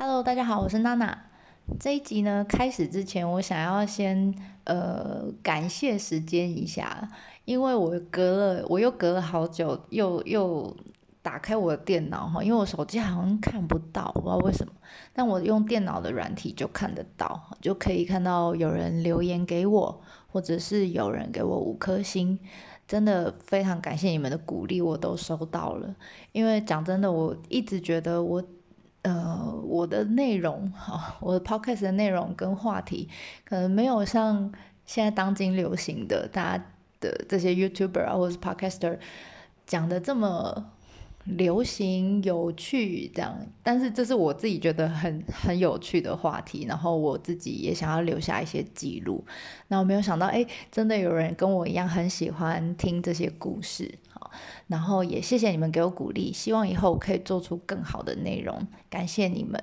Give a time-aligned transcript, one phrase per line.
[0.00, 1.24] Hello，大家好，我是娜娜。
[1.80, 4.32] 这一集呢，开始之前，我想要先
[4.62, 7.08] 呃感谢时间一下，
[7.44, 10.76] 因为我隔了，我又隔了好久，又又
[11.20, 14.72] 打开我的电脑哈，因为我手机好像看不到，不知道为什么，
[15.12, 22.38] 但我用电脑的软体就看得到，就可以看到有人留言给我，或者是有人给我五颗星，
[22.86, 25.92] 真的非常感谢你们的鼓励，我都收到了。
[26.30, 28.40] 因为讲真的，我一直觉得我。
[29.02, 33.08] 呃，我的内容哈，我的 podcast 的内容跟话题，
[33.44, 34.52] 可能没有像
[34.84, 36.64] 现在当今流行的大家
[37.00, 38.98] 的这些 YouTuber 啊，或者是 podcaster
[39.66, 40.72] 讲的这么。
[41.36, 49.22] 流行有趣这样，但是这是我自己觉得很很有趣的话题，然后我自己也想要留下一些记录。
[49.66, 53.92] 那我没有想到，哎，真的有人跟我一样很喜欢听这些故事，
[54.66, 59.62] 然后也谢谢你们给我鼓励，希望以后可以做出更好的内容，感谢你们。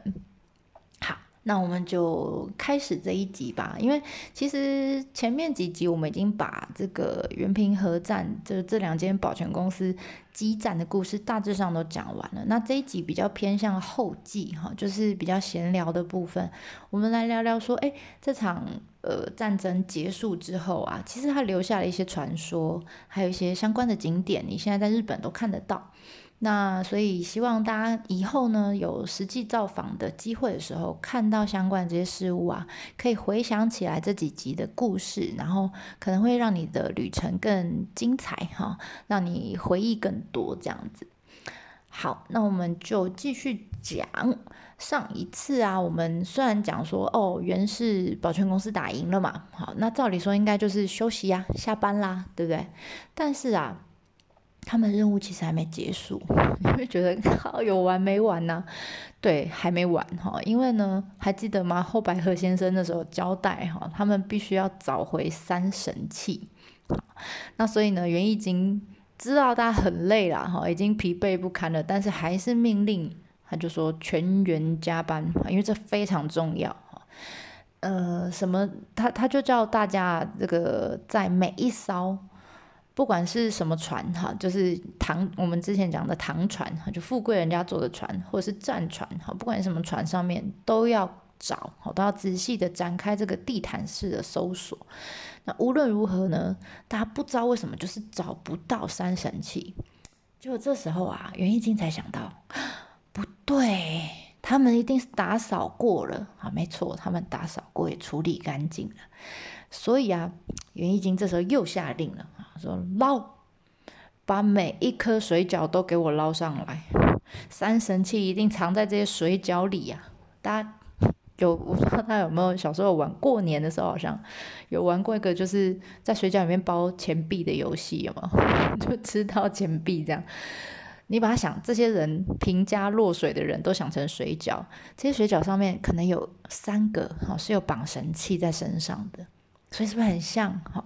[1.01, 4.01] 好那我们就开始这一集吧，因为
[4.33, 9.95] 其实前面几集我们已经把这个原平和站这这两间保全公司
[10.33, 12.43] 基站的故事大致上都讲完了。
[12.47, 16.49] 那这一集比较偏向后记哈，就是比较闲聊的部分，
[16.89, 18.65] 我们来聊聊说，哎，这场
[19.05, 25.91] 呃战争结束之后啊，其实它留下了一些传说，还有一些相关的景点，你现在在日本都看得到。
[26.39, 32.67] 那所以希望大家以后呢有实际造访的机会的时候，看到相关这些事物啊，
[32.97, 41.07] 可以回想起来这几集的故事，然后可能会让你的旅程更精彩哈，让你回忆更多这样子。
[41.97, 44.05] 好，那我们就继续讲
[44.77, 52.67] 上一次啊，我们虽然讲说哦，原是保全公司打赢了嘛，好，那照理说应该就是休息呀，下班啦，对不对？
[53.13, 53.81] 但是啊。
[54.67, 56.19] 他们任务其实还没结束，
[56.59, 58.63] 你会觉得好有完没完呢？
[59.21, 60.41] 对，还没完哈。
[60.41, 61.83] 因为呢，还记得吗？
[61.83, 66.49] 后白河先生那时候交代哈，他们必须要找回三神器。
[67.57, 68.81] 那所以呢，袁义经
[69.17, 73.15] 知道大家很累了哈，已经疲惫不堪了，但是还是命令
[73.49, 76.75] 他就说全员加班，因为这非常重要。
[77.79, 78.69] 呃，什么？
[78.95, 82.17] 他他就叫大家这个在每一艘。
[82.95, 91.05] 不管是什么船哈，就是唐我们之前讲的唐船哈，就富贵人家坐的船，或者是战船哈，不管什么船上面都要
[91.39, 94.77] 找，好都要仔细的展开这个地毯式的搜索。
[95.43, 96.57] 那无论如何呢，
[96.87, 99.75] 大家不知道为什么就是找不到三神器。
[100.39, 102.31] 就这时候啊，袁义经才想到，
[103.11, 104.09] 不对，
[104.41, 108.95] 他们一定是打扫过了啊，没错，他们打扫过也处理干净了。
[109.71, 110.31] 所以啊，
[110.73, 113.37] 袁义经这时候又下令了啊，说捞，
[114.25, 116.83] 把每一颗水饺都给我捞上来。
[117.49, 120.03] 三神器一定藏在这些水饺里呀。
[120.41, 120.79] 大家
[121.37, 124.17] 有 我不知道他有没有小时候玩过年的时候好像
[124.69, 128.29] 有玩过一个就是在水饺里面包钱币的游戏，有吗？
[128.79, 130.23] 就吃到钱币这样。
[131.07, 134.63] 你把它想，这些人平家落水的人都想成水饺，
[134.97, 139.25] 这些水饺上面可能有三个哈是有绑神器在身上的。
[139.69, 140.83] 所以是不是很像哈？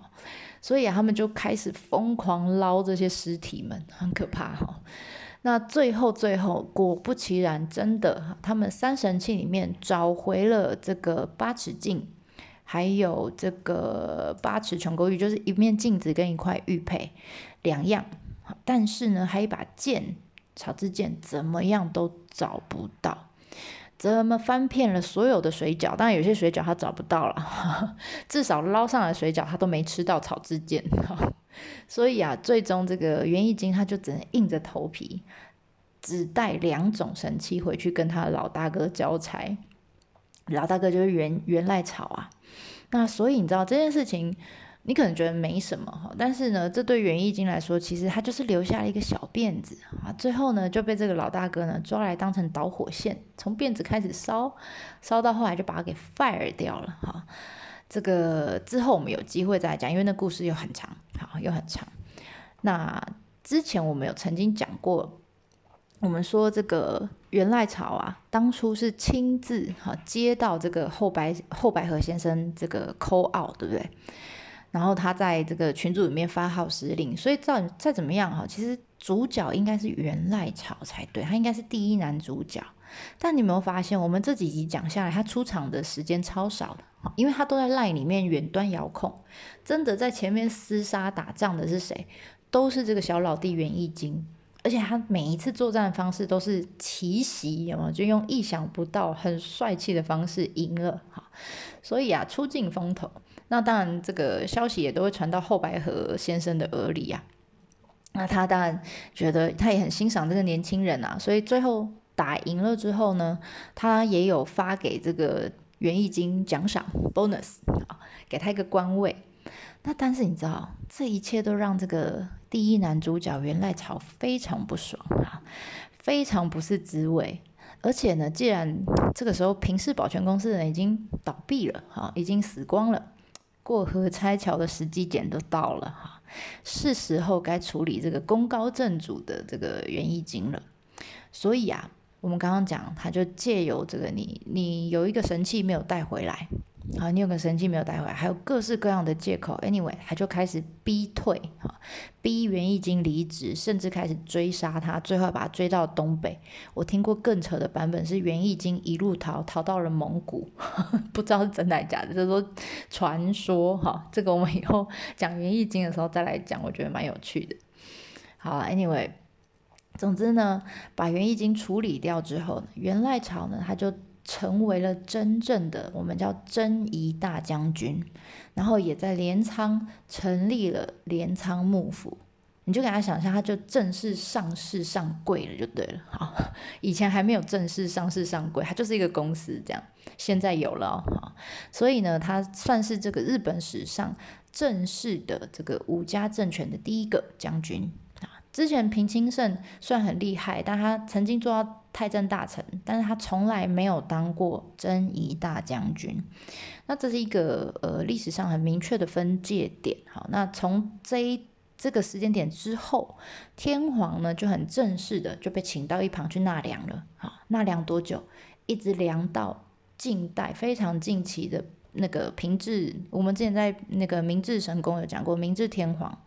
[0.61, 4.81] 所以啊，他们就开始疯狂捞这些尸体们，很可怕哈。
[5.41, 12.07] 那最后最后，果不其然，真的，他们三神器里面找回了这个八尺镜，
[12.65, 17.11] 还有这个八尺琼勾玉，就是一面镜子跟一块玉佩
[17.63, 18.03] 两样。
[18.65, 20.17] 但是呢，还一把剑，
[20.55, 23.29] 草之剑，怎么样都找不到。
[23.97, 25.95] 怎么翻遍了所有的水饺？
[25.95, 27.95] 当然有些水饺他找不到了，
[28.27, 30.83] 至少捞上来水饺他都没吃到草之剑。
[31.87, 35.23] 所以啊，最终这个袁义经他就只能硬着头皮，
[36.01, 39.57] 只带两种神器回去跟他老大哥交差。
[40.47, 42.29] 老大哥就是袁袁赖草啊。
[42.91, 44.35] 那所以你知道这件事情。
[44.83, 50.11] 你可能觉得没什么哈，但是呢，这对袁义经来说，其实他就是留下了一个小辫子啊。
[50.13, 54.55] 最后呢，就被这个老大哥呢抓来当成导火线，从辫子开始烧，
[55.01, 57.23] 烧到后来就把它给 fire 掉了哈。
[57.89, 60.89] 这个之后我们有机会再讲，因为那故事又很长，
[61.41, 61.87] 又很长。
[62.61, 63.01] 那
[63.43, 65.19] 之前我们有曾经讲过，
[65.99, 73.89] 我们说这个袁赖朝啊，当初是亲自哈接到这个后白后白河先生这个 call out，对不对？
[74.71, 82.63] 然后他在这个群组里面发号施令，所以再再怎么样哈，其实主角应该是袁赖朝才对，他应该是第一男主角。
[83.17, 86.83] 但你有没有发现，我们这几集讲下来，他出场的时间超少的，
[87.15, 89.13] 因为他都在赖里面远端遥控。
[89.63, 92.07] 真的在前面厮杀打仗的是谁？
[92.51, 94.25] 都是这个小老弟袁义经。
[94.61, 97.91] 而且他每一次作战方式都是奇袭，有没有？
[97.91, 101.23] 就用意想不到、很帅气的方式赢了哈。
[101.81, 103.09] 所以啊，出尽风头。
[103.47, 107.23] 那当然，这个消息也都会传到后白河先生的耳里啊。
[108.11, 108.81] 那他当然
[109.13, 113.39] 觉得他也很欣赏这个年轻人啊，所以最后打赢了之后呢，
[113.73, 115.49] 他也有发给这个
[115.79, 117.99] 袁义金奖赏 bonus 啊，
[118.29, 119.15] 给他一个官位。
[119.83, 125.41] 那但是你知道，这一切都让这个第一男主角袁赖朝非常不爽啊，
[125.91, 127.41] 非常不是滋味。
[127.81, 128.83] 而且呢，既然
[129.15, 133.13] 这个时候平氏保全公司的人已经倒闭了，哈，已经死光了，
[133.63, 136.21] 过河拆桥的时机点都到了，哈，
[136.65, 140.61] 是时候该处理这个功高震主的这个袁义经了。
[141.31, 141.89] 所以啊，
[142.21, 146.47] 我们刚刚讲，他就借由这个你，你有一个神器没有带回来。
[146.97, 149.55] 好，你有个神器没有带回来，还有各式各样的借口。
[149.61, 151.79] Anyway，他就开始逼退，哈，
[152.19, 156.39] 逼袁义经离职，甚至开始追杀他，最后把他追到东北。
[156.73, 160.49] 我听过更扯的版本是袁义经一路逃，逃到了蒙古，
[161.13, 162.43] 不知道是真的假的，就是说
[162.89, 167.55] 传说，哈，这个我们以后讲袁义经的时候再来讲，我觉得蛮有趣的。
[168.37, 169.11] 好，Anyway，
[169.99, 170.63] 总之呢，
[170.95, 173.93] 把袁义经处理掉之后，袁赖朝呢，他就。
[174.25, 178.05] 成为了真正的我们叫征夷大将军，
[178.53, 182.15] 然后也在镰仓成立了镰仓幕府。
[182.65, 185.99] 你就给他想象，他就正式上市上柜了，就对了。
[186.11, 186.31] 好，
[186.81, 189.81] 以前还没有正式上市上柜，他就是一个公司这样。
[190.15, 191.33] 现在有了哈，
[191.71, 194.15] 所以呢，他算是这个日本史上
[194.51, 197.91] 正式的这个武家政权的第一个将军。
[198.59, 206.21] 之前平清盛算很厉害，但他曾经做到太政大臣，但是他从来没有当过征夷大将军。
[206.85, 209.95] 那这是一个呃历史上很明确的分界点。
[210.11, 211.47] 好，那从这一
[211.77, 213.15] 这个时间点之后，
[213.55, 217.05] 天皇呢就很正式的就被请到一旁去纳凉了。
[217.15, 218.21] 好，纳凉多久？
[218.65, 219.67] 一直凉到
[219.97, 221.63] 近代非常近期的。
[221.99, 226.17] 那个平治，我们之前在那个明治神宫有讲过，明治天皇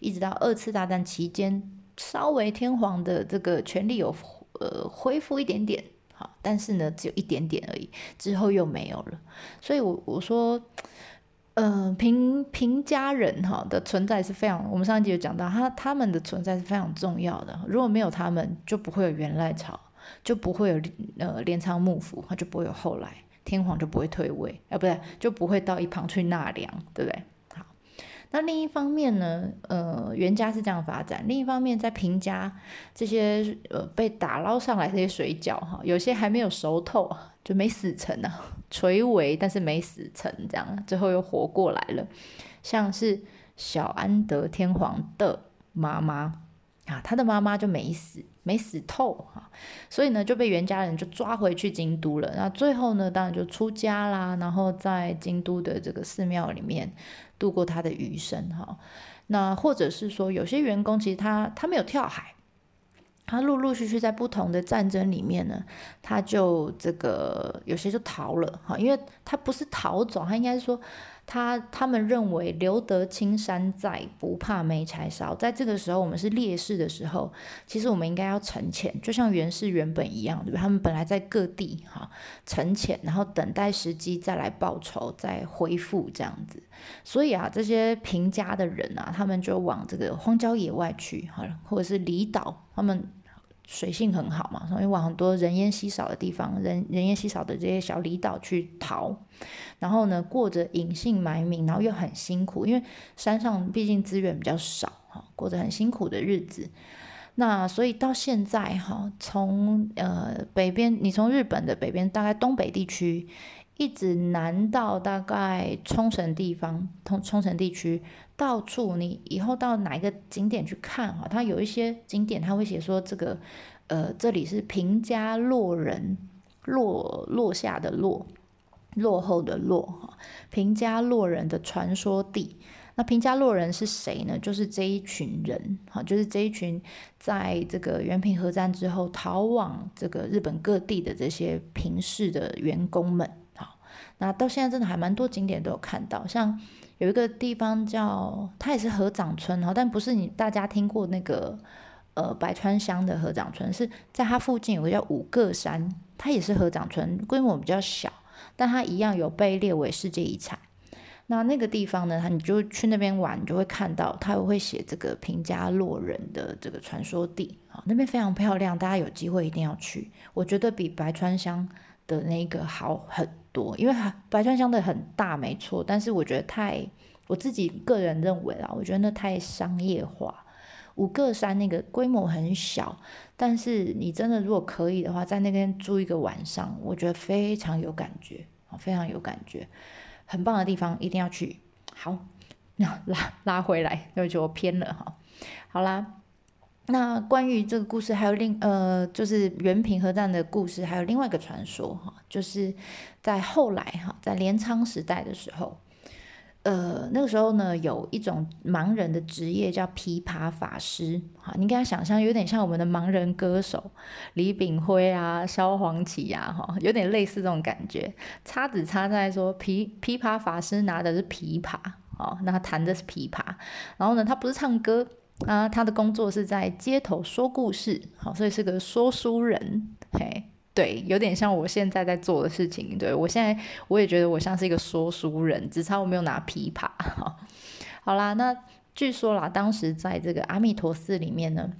[0.00, 1.62] 一直到二次大战期间，
[1.96, 4.14] 稍微天皇的这个权力有
[4.60, 5.82] 呃恢复一点点，
[6.12, 7.88] 好，但是呢只有一点点而已，
[8.18, 9.18] 之后又没有了。
[9.60, 10.60] 所以，我我说，
[11.54, 17.58] 呃，平平家人哈的存在是非常，我们上一集有讲到，他他们的存在是非常重要的。
[17.66, 19.78] 如果没有他们，就不会有元赖朝，
[20.22, 20.80] 就不会有
[21.18, 23.23] 呃镰仓幕府，他就不会有后来。
[23.44, 27.22] 天皇就不会退位，啊，不对，就不会到一旁去纳凉，对不对？
[27.54, 27.66] 好，
[28.30, 32.50] 那另一方面呢，呃，袁家是这样发展，另一方面在平家
[32.94, 37.14] 这些呃被打捞上来这些水饺哈，有些还没有熟透，
[37.44, 42.06] 就没死成啊，垂危但是没死成，这样最后又活过来了，
[42.62, 43.22] 像是
[43.56, 46.40] 小安德天皇的妈妈。
[46.86, 49.50] 啊，他的妈妈就没死，没死透哈，
[49.90, 52.32] 所以呢就被袁家人就抓回去京都了。
[52.36, 56.92] 那最后呢，当然就出家啦，然后在京都的这个寺庙里面
[57.38, 58.78] 度过他的余生哈。
[59.28, 62.34] 那或者是说，有些员工其实他他没有跳海，
[63.26, 65.64] 他陆陆续续在不同的战争里面呢，
[66.02, 70.78] 他就这个有些就逃了哈，因为他不是逃走，他应该是说。
[71.26, 75.34] 他他们认为留得青山在，不怕没柴烧。
[75.34, 77.32] 在这个时候，我们是烈士的时候，
[77.66, 80.60] 其实我们应该要沉潜，就像袁氏原本一样，对吧？
[80.60, 82.10] 他们本来在各地哈
[82.44, 86.62] 沉潜，然后等待时机再来报仇，再恢复这样子。
[87.02, 93.08] 所以啊，这些平家的人啊，他们就往这个荒郊野外去，好了，或者是离岛，他们。
[93.66, 99.16] 水性很好嘛，所以往很多人烟稀少的地方，人人烟稀少的这些小离岛去逃，
[99.78, 102.82] 然后呢，过着隐姓埋名，然后又很辛苦，因为
[103.16, 106.68] 山上毕竟资源比较少，哈，过着很辛苦的日子。
[107.36, 113.26] 那所以到现在，哈，从呃北边，你从日本的北边，大概东北地区。
[113.76, 118.02] 一直南到大概冲绳地方，冲冲绳地区
[118.36, 123.38] 到处，你以后到哪一个景点去看哈，它有一些景点，它会写说这个，
[123.88, 126.16] 呃，这里是平家落人
[126.64, 128.26] 落落下的落，
[128.94, 130.18] 落后的落哈，
[130.50, 132.56] 平家落人的传说地。
[132.96, 134.38] 那平家落人是谁呢？
[134.38, 136.80] 就是这一群人哈，就是这一群
[137.18, 143.28] 在这个原平和战之后逃往这个日本各地的这些平氏的员工们。
[144.18, 146.60] 那到现在真的还蛮多景点都有看到，像
[146.98, 151.58] 有一个地方叫它也是河长村哈，但不是你大家听过那个
[152.14, 158.12] 呃白川乡的河长村，是在它附近有个叫五个山，它也是河长村，规模比较小，
[158.56, 160.58] 但它一样有被列为世界遗产。
[161.26, 170.10] 那那个地方呢，你就去那边玩，你就会看到他会写这个平家洛人的这个传说地啊，那边非常漂亮，大家有机会一定要去。
[170.34, 171.66] 我觉得比白川乡
[172.06, 173.94] 的那个好很多，因为
[174.28, 176.86] 白川乡的很大没错，但是我觉得太，
[177.26, 180.44] 我自己个人认为啦，我觉得那太商业化。
[180.96, 182.96] 五个山那个规模很小，
[183.36, 188.46] 但是你真的如果可以的话，在那边住一个晚上，我觉得非常有感觉
[188.78, 189.66] 非常有感觉。
[190.24, 191.60] 很棒的地方，一定要去。
[191.92, 192.16] 好，
[192.76, 195.16] 那拉拉回来，对不起，我偏了哈。
[195.66, 196.20] 好啦，
[196.86, 202.74] 那关于这个故事，还有另呃，就是原平和战的故事，还有另外一个传说哈，就是
[203.22, 205.78] 在后来哈，在镰仓时代的时候。
[206.62, 213.90] 呃，那个时候呢，有一种盲人的职业叫琵琶法师，哈，你给他想象有点像我们的盲人歌手
[214.32, 218.14] 李炳辉啊、萧煌奇呀，哈，有点类似这种感觉。
[218.46, 221.76] 差只差在说琵琵琶法师拿的是琵琶，
[222.18, 223.42] 哦，那他弹的是琵琶，
[223.98, 225.06] 然后呢，他不是唱歌
[225.46, 230.44] 啊，他的工作是在街头说故事，好，所以是个说书人，嘿。
[230.72, 232.98] 对，有点像我现在在做的事情。
[232.98, 236.90] 对我现在，我也觉得我像是一个说书人，只差我没有拿琵琶。
[238.02, 238.52] 好啦，那
[238.92, 241.70] 据说啦，当时在这个阿弥陀寺里面呢，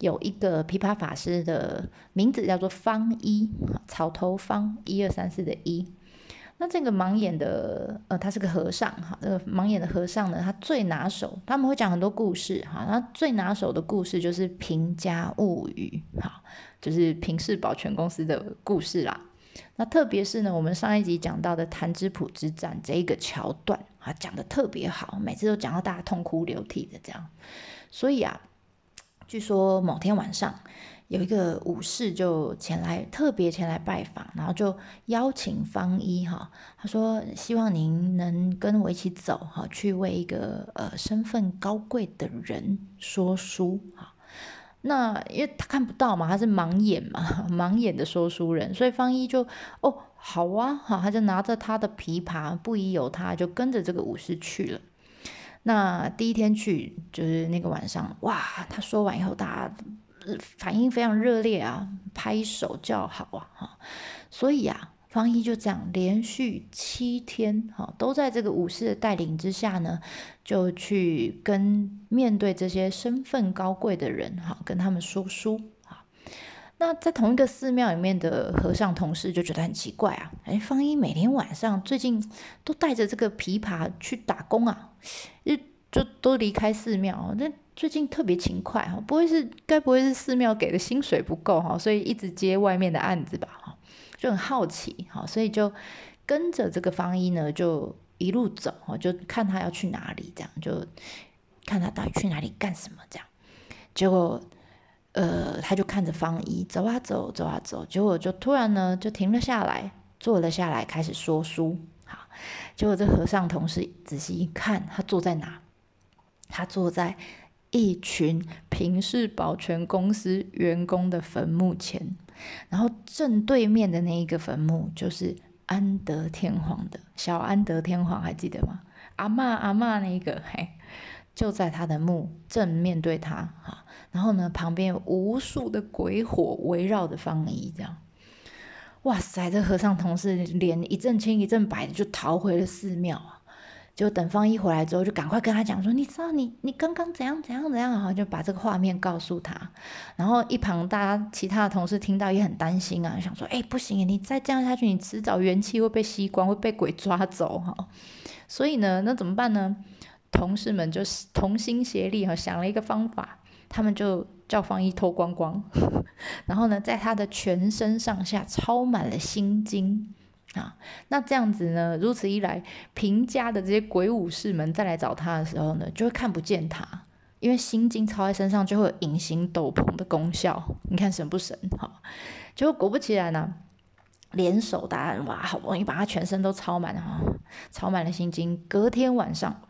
[0.00, 3.48] 有一个琵琶法师的名字叫做方一，
[3.86, 5.86] 草头方，一二三四的一。
[6.62, 9.18] 那这个盲眼的，呃，他是个和尚哈。
[9.22, 12.84] 这个盲眼的和尚呢，他最拿手，他们会讲很多故事哈。
[12.86, 16.42] 他最拿手的故事就是《平家物语》哈，
[16.78, 19.18] 就是平氏保全公司的故事啦。
[19.76, 27.26] 那特别是呢，我们上一集讲到的弹之浦之战这一个桥段啊，讲的特别好，每次都讲到大家痛哭流涕的这样。
[27.90, 28.38] 所以啊，
[29.26, 30.60] 据说某天晚上。
[31.10, 36.48] 有一个武士就前来，特别前来拜访，然后就邀请方一哈，
[36.78, 44.14] 他说希望您能跟我一起走哈，去为一个呃身份高贵的人说书哈。
[44.82, 49.44] 那因为他看不到嘛，他是盲眼嘛， 盲眼的说书人，所以方一就
[49.80, 54.80] 哦好啊哈，他就拿着他的琵琶，不疑有他，就跟着这个武士去了。
[55.64, 59.74] 那第一天去就是那个晚上，哇，他说完以后，大家。
[60.58, 63.78] 反应非常热烈啊，拍手叫好啊，哈，
[64.30, 70.00] 所以啊，方一就这样连续七天，哈，都在这个武士的带领之下呢，
[70.44, 76.04] 就去跟面对这些身份高贵的人，哈，跟他们说书啊。
[76.78, 82.22] 那在同一个寺庙里面的和尚同事就觉得很奇怪啊，哎，方一每天晚上最近
[82.64, 84.90] 都带着这个琵琶去打工啊，
[85.44, 85.56] 就
[85.90, 87.50] 就都离开寺庙，那。
[87.80, 93.74] 最近特别勤快哈，不会是该不会是寺庙给的薪水不够哈，所以一直接外面的案子吧哈，
[94.18, 95.72] 就很好奇哈，所以就
[96.26, 100.86] 跟着这个方一呢，就一路走哈，就看他要去哪里，这样就
[101.64, 103.26] 看他到底去哪里干什么这样。
[103.94, 104.38] 结果
[105.12, 111.78] 呃，他就看着方一走啊走，走啊走，结果就突然呢就停了下来，坐了下来，开始说书。
[112.04, 112.28] 好，
[112.76, 115.62] 结果这和尚同事仔细一看，他坐在哪？
[116.50, 117.16] 他坐在。
[117.70, 122.16] 一群平氏保全公司员工的坟墓前，
[122.68, 125.36] 然后正对面的那一个坟墓就是
[125.66, 128.80] 安德天皇的小安德天皇，还记得吗？
[129.16, 130.70] 阿妈阿妈那个，嘿，
[131.34, 137.96] 就在他的墓正面对他，哈，然后呢，旁边有无数的鬼火围绕着方一，这样，
[139.02, 143.39] 哇塞，这和尚同事脸一阵青一阵白的，就逃回了寺庙啊。
[144.00, 149.54] 就等方一回来之后，就赶快跟他讲说：“你知道你你刚刚怎样怎样怎样啊？”就把这个画面告诉他。
[150.16, 157.76] 然后一旁大家其他的同事听到也很担心啊，想说：“哎，不行，你再这样下去，你迟早元气会被吸光，会被鬼抓走哈。”
[158.48, 159.76] 所以呢，那怎么办呢？
[160.32, 161.02] 同事们就
[161.34, 165.62] 同心协力哈，想了一个方法，他们就叫方一脱光光，
[166.46, 170.14] 然后呢，在他的全身上下抄满了心经。
[170.54, 170.74] 啊，
[171.08, 171.96] 那这样子呢？
[171.98, 176.84] 如此一来，平家的这些鬼武士们再来找他的时候呢，就会看不见他，
[177.38, 180.76] 因为心经抄在身上就会有隐形斗篷的功效。
[180.90, 181.56] 你看神不神？
[181.78, 182.02] 哈，
[182.56, 183.54] 结果果不其然呢，
[184.32, 187.20] 联手大家哇，好不容易把他全身都抄满了哈，
[187.70, 188.60] 抄满了心经。
[188.68, 189.62] 隔天晚上，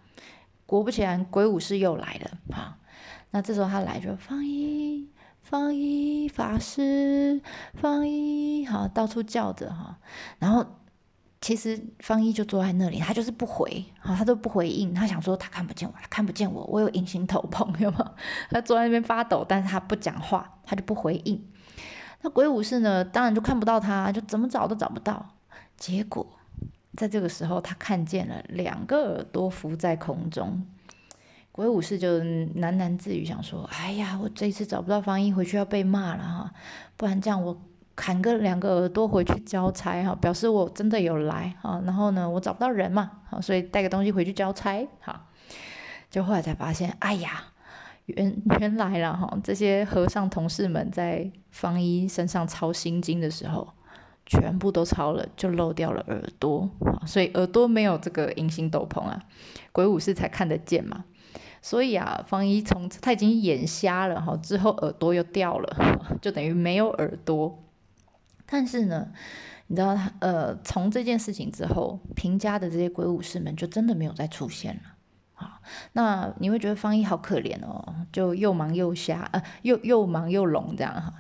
[0.64, 2.78] 果不其然，鬼武士又来了哈。
[3.32, 5.08] 那这时候他来就方一。
[5.50, 7.42] 方一法师，
[7.75, 9.99] 方一好，到处叫着哈，
[10.38, 10.64] 然后
[11.40, 18.12] 其实方一就坐在那里，他就是不回，好，他都不回应，他想说他看不见我，他看不见我，我有隐形头篷，有吗？
[18.49, 21.45] 他坐在那边发抖，但是他不讲话，他就不回应。
[22.21, 25.30] 那鬼武士呢，当然就看不到他，就怎么找都找不到。
[25.76, 26.25] 结果
[26.97, 30.64] 在这个时候，他看见了两个耳朵浮在空中。
[31.52, 36.52] 鬼武士就喃喃自语，想说：“哎呀，我这一次找不到方一，回去要被骂了哈！
[36.97, 37.61] 不然这样，我
[37.97, 41.83] 砍个两个耳朵回去交差哈，表示我真的有来哈。
[41.85, 45.26] 然后呢，我找不到人嘛，好，所以带个东西回去交差哈。
[46.09, 47.42] 就后来才发现，哎呀，
[48.07, 53.75] 原原来了哈，这些和尚同事们在方一身上抄心经的时候，
[54.25, 56.71] 全部都抄了，就漏掉了耳朵
[57.04, 59.21] 所以耳朵没有这个隐形斗篷啊，
[59.73, 61.04] 鬼武士才看得见嘛。”
[61.62, 65.76] 所以啊，方一从他已经眼瞎了哈，之后耳朵又掉了，
[66.23, 67.62] 就等于没有耳朵。
[68.47, 69.12] 但是呢，
[69.67, 74.81] 你知道他呃，从这件事情之后，平家的这些鬼武士们就真的没有再出现了。
[75.35, 75.61] 好，
[75.93, 81.12] 那你会觉得方一好可怜哦，就又忙又瞎，呃，又又忙又聋这样哈。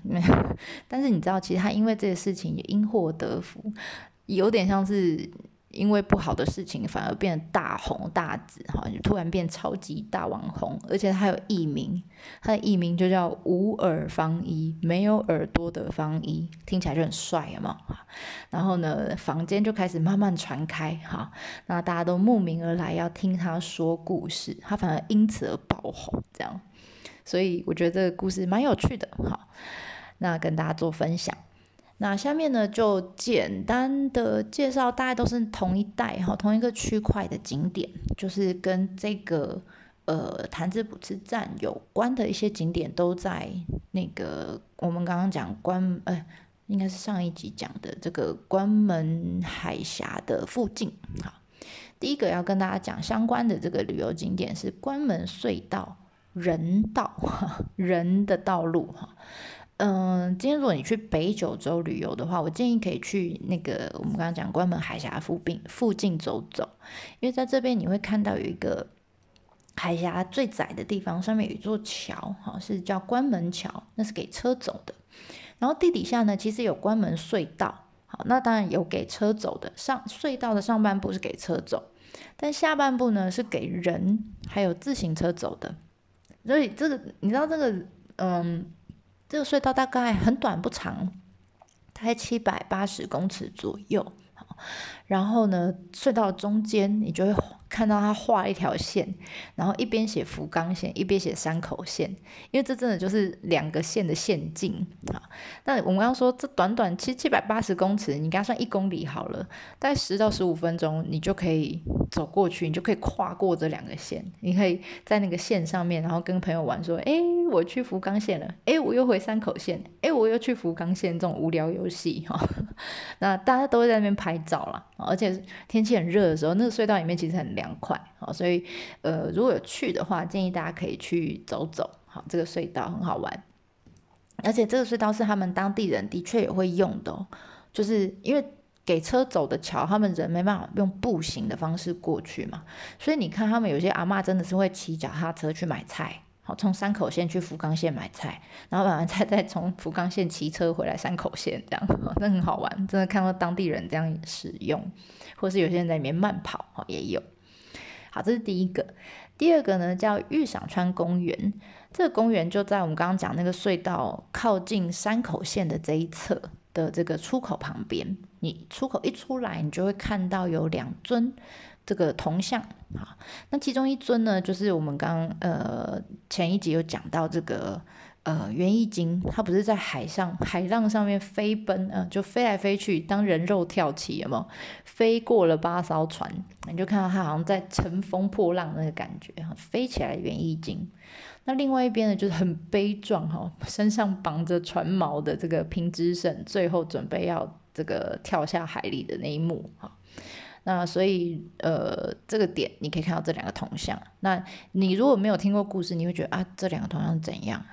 [0.88, 3.72] 但是你知道，其实他因为这个事情也因祸得福，
[4.24, 5.30] 有点像是。
[5.70, 12.02] 因为不好的事情，反而变得大红大紫，哈，就突然变超级大网红，而且他有艺名，
[12.42, 18.04] 他的艺名就叫无耳方一，没有耳朵的方一，听起来就很帅嘛，哈。
[18.50, 21.30] 然后呢，房间就开始慢慢传开，哈，
[21.66, 26.60] 那大家都慕名而来要听他说故事，他反而因此而爆红，这样。
[27.24, 29.48] 所以我觉得这个故事蛮有趣的，哈，
[30.18, 31.36] 那跟大家做分享。
[32.02, 39.60] 那下面呢，就简单的介绍，大概都是同一代哈，同一个区块的景点，就是跟这个
[40.06, 43.50] 呃潭子浦之站有关的一些景点，都在
[43.90, 46.24] 那个我们刚刚讲关呃，
[46.68, 50.90] 应该是上一集讲的这个关门海峡的附近。
[51.22, 51.34] 好，
[51.98, 55.98] 第一个要跟大家讲相关的这个旅游景点是关门隧道
[56.32, 57.14] 人道
[57.76, 59.10] 人的道路哈。
[59.82, 66.68] 嗯，今天如果你去北九州旅游的话，我建议可以去那个我们刚刚讲关门海峡附近附近走走，
[67.18, 68.88] 因为在这边你会看到有一个
[69.74, 74.94] 海峡最窄的地方，上面有一座桥，哈，是叫关门桥，那是给车走的。
[75.58, 79.72] 然后地底下呢，其实有关门隧道，好，那当然有给车走的。
[79.76, 81.90] 上隧道的上半部是给车走，
[82.36, 85.74] 但下半部呢是给人还有自行车走的。
[86.44, 88.70] 所以这个你知道这个，嗯。
[89.30, 91.06] 这个隧道大概很短不长，
[91.92, 94.12] 大概七百八十公尺左右。
[95.10, 97.34] 然后呢，隧道中间你就会
[97.68, 99.12] 看到他画一条线，
[99.56, 102.08] 然后一边写福冈线，一边写山口线，
[102.52, 105.20] 因为这真的就是两个线的线径啊。
[105.64, 109.44] 那我们刚刚说这短短七七百八十公尺，你给它算一公里好了，
[109.80, 117.12] 大概十到十五分钟，你就可以走过去，你就可以跨过这两个线，你可以在那个线上面，然后跟朋友玩说，哎，
[117.50, 122.40] 我去福冈线了，哎，我又回山口线，哎，我又去福冈线，这种无聊游戏哈。
[123.18, 124.86] 那大家都会在那边拍照了。
[125.06, 128.64] 而且天气很热的时候，那个隧道里面其实很凉快，好，所以
[129.02, 133.44] 呃，如果有去的话，建议大家可以去走走，好，这个隧道很好玩，
[134.42, 137.26] 而且这个隧道是他们当地人的确也会用的，
[137.72, 138.44] 就是因为
[138.84, 142.64] 给车走的桥，他们人没办法用步行的方式过去嘛，
[142.98, 146.22] 所以你看他们有些阿妈真的是会骑脚踏车去买菜。
[146.56, 151.86] 从山口县去福冈县买菜，然后买完菜再从福冈县骑车回来山口县，这样
[152.20, 154.90] 那很好玩，真的看到当地人这样使用，
[155.36, 157.22] 或是有些人在里面慢跑，哈也有。
[158.10, 158.86] 好，这是第一个。
[159.38, 161.52] 第二个呢叫玉赏川公园，
[161.92, 166.42] 这个公园就在我们刚刚讲那个隧道靠近山口县的这一侧
[166.74, 168.16] 的这个出口旁边。
[168.40, 171.32] 你出口一出来，你就会看到有两尊。
[171.86, 172.62] 这个铜像，
[172.94, 173.16] 好，
[173.50, 177.80] 那其中一尊呢，就是我们刚呃前一集有讲到这个
[178.22, 184.46] 呃元义经，他不是在海上海浪上面飞奔啊，就飞来飞去，当人肉跳起，有没有？
[184.84, 186.30] 飞过了八艘船，
[186.68, 190.88] 你就看到他好像在乘风破浪那个感觉，飞起来元义经。
[191.44, 199.90] 那另外一边呢，就是很悲壮哈，身上绑着船锚的这个平之胜，最后准备要这个跳下海里的那一幕哈。
[200.64, 204.00] 那所以，呃，这个点你可以看到这两个铜像。
[204.20, 207.64] 那你如果没有听过故事，你会觉得啊，这两个铜像怎样？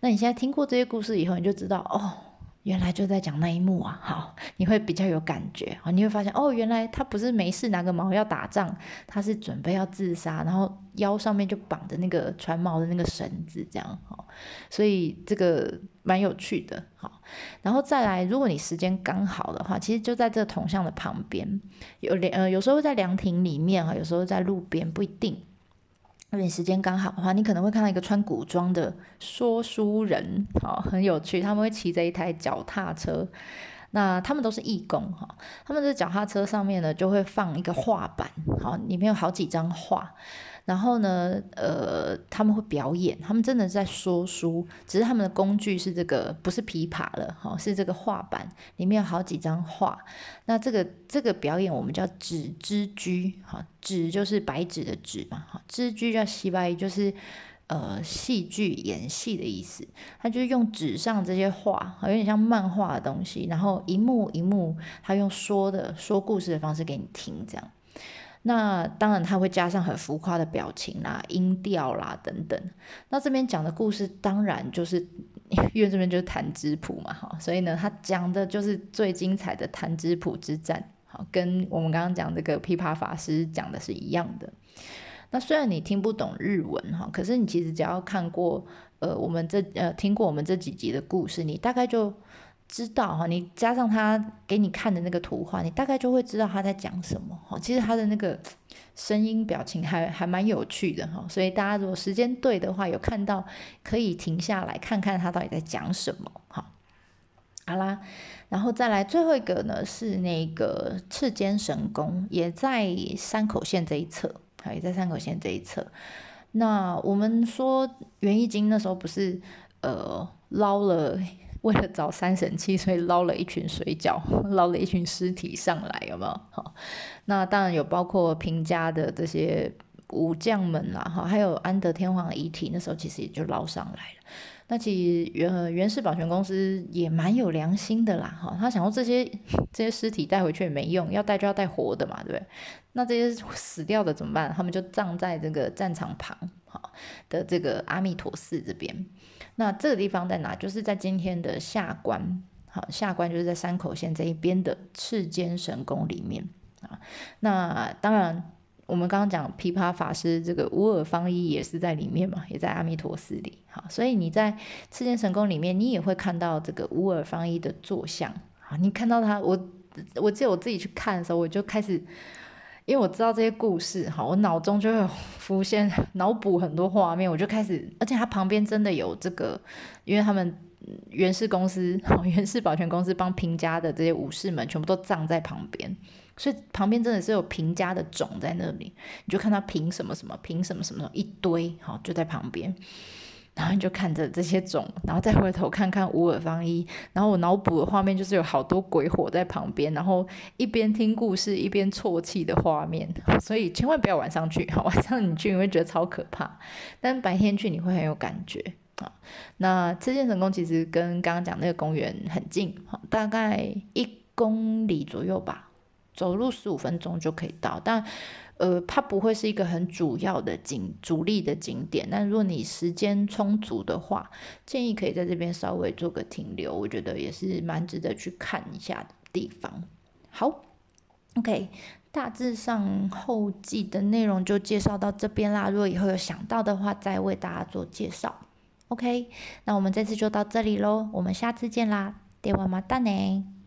[0.00, 2.29] 那你现在听过这些故事以后，你就知道哦。
[2.70, 8.72] 原来就在讲那一幕啊，好，你会比较有感觉啊，你会发现哦，原来他不是没事拿个矛要打仗，
[9.08, 14.24] 他是准备要自杀，然后腰上面就绑着那个船锚的那个绳子，这样哈，
[14.70, 17.20] 所以这个蛮有趣的，好，
[17.62, 21.60] 然后再来，如果你时间刚好的话，其实就在这铜像的旁边，
[21.98, 25.42] 有凉呃，有时候在凉亭里面哈，有时候在路边，不一定。
[26.30, 31.40] 那点时间刚好的话，你可能会看到一个穿古装的说书人，好，很有趣。
[31.40, 33.26] 他们会骑着一台脚踏车，
[33.92, 35.28] 那他们都是义工哈，
[35.64, 38.30] 他们在脚踏车上面呢就会放一个画板，
[38.62, 40.14] 好，里面有好几张画。
[40.66, 49.98] 然后呢，呃，他们会表演，他们真的在说书，只是他们的工具是这个，不是琵琶了，哈，是这个画板，里面有好几张画。
[50.44, 57.12] 那这个这个表演我们叫纸之居，哈，纸就是白纸的纸嘛，哈，之居叫西白，就是
[57.70, 59.86] 呃戏剧演戏的意思。
[60.18, 67.70] 他就是用纸上这些画，有点像漫画的东西，然后一幕一幕，他用说的说故事的方式给你听，这样。
[68.42, 72.58] 那当然，他会加上很浮夸的表情啦、音调啦等等。
[73.10, 75.06] 那这边讲的故事，当然就是
[75.74, 84.50] 因为这边就是弹指谱嘛，哈，所以呢，他讲的就是最精彩的弹指谱之战，好，跟我们刚刚讲这个琵琶法师讲的是一样的。
[85.30, 88.64] 那虽然你听不懂日文哈，可是你其实只要看过
[88.98, 92.12] 呃我们这呃听过我们这几集的故事，你大概就。
[92.72, 97.58] 知道哈，你加上他给你看的那个图画，你大概就会知道他在讲什么哈。
[97.58, 98.38] 其实他的那个
[98.94, 103.44] 声音表情还还蛮有趣的哈，所以大家如果时间对的话，有看到
[103.82, 106.70] 可以停下来看看他到底在讲什么哈。
[107.66, 108.02] 好啦，
[108.48, 115.86] 然后再来最后一个呢是那个赤间神宫，也在山口县这一侧，好也在山口县这一侧。
[116.52, 117.88] 那我们说
[118.20, 119.40] 元义经那时候不是
[119.80, 121.18] 呃捞了。
[121.62, 124.18] 为了找三神器，所以捞了一群水饺，
[124.48, 126.40] 捞了一群尸体上来，有没有？
[126.50, 126.74] 好，
[127.26, 129.70] 那当然有包括平家的这些
[130.08, 134.30] 武将们啦，哈，还有安德天皇的遗体，那时候其实也就捞上来了。
[134.72, 139.24] 那其实原原氏保全公司也蛮有良心的啦，哈，他想说这些
[139.72, 142.46] 这些尸体带回去也没用，要带就要带活的嘛，对不对？
[142.92, 144.54] 那这些死掉的怎么办？
[144.56, 146.80] 他们就葬在这个战场旁，哈
[147.28, 149.06] 的这个阿弥陀寺这边。
[149.56, 150.54] 那这个地方在哪？
[150.54, 156.48] 就是在今天的下关，好，下关就是在山口县这一边的赤间神宫里面
[156.82, 157.00] 啊。
[157.40, 158.52] 那当然，
[158.90, 163.58] 我们刚刚讲琵琶法师这个乌尔方一也是在里面嘛，也在阿弥陀寺里。
[163.68, 164.56] 好，所以你在
[164.90, 168.34] 赤间神宫里面，你也会看到这个乌尔方一的坐像。
[168.58, 169.68] 好，你看到他，我
[170.16, 172.02] 我记得我自己去看的时候，我就开始。
[172.86, 179.60] 因为我知道这些故事，哈，我脑中就会浮现、脑补很多画面，我就开始，而且它旁边真的有这个，
[180.04, 180.58] 因为他们
[181.10, 185.94] 源氏公司、 源氏保全公司帮平家的这些武士们全部都葬在旁边，
[186.40, 188.90] 所以旁边真的是有平家的种在那里，
[189.26, 192.74] 你就看到平什么什么、平什么什么一堆，好就在旁边。
[193.54, 200.26] 然后你就看着这些种，然后再回头看看乌尔方一，然后我脑补的画面就是有好多鬼火在旁边，然后
[200.56, 206.58] 一边听故事一边啜泣的画面，所以千万不要晚上去， 晚上你去你会觉得超可怕，
[207.00, 208.64] 但白天去你会很有感觉
[208.96, 209.12] 啊。
[209.58, 212.74] 那赤剑神宫其实跟刚刚讲那个公园很近，
[213.10, 215.69] 大概一公里左右吧，
[216.20, 218.04] 走路十五分钟就可以到，但。
[218.60, 224.30] 呃，它不会是一个很主要的景主力的景点，但如果你时间充足的话，
[224.66, 229.82] 建议可以在这边稍微做个停留，我觉得也是蛮值得去看一下的地方。
[230.28, 230.62] 好
[231.36, 231.70] ，OK，
[232.12, 235.70] 大致上后记的内容就介绍到这边啦。
[235.70, 238.40] 如果以后有想到的话，再为大家做介绍。
[238.88, 239.30] OK，
[239.64, 243.59] 那我们这次就到这里喽，我们下次见啦，电话马达呢？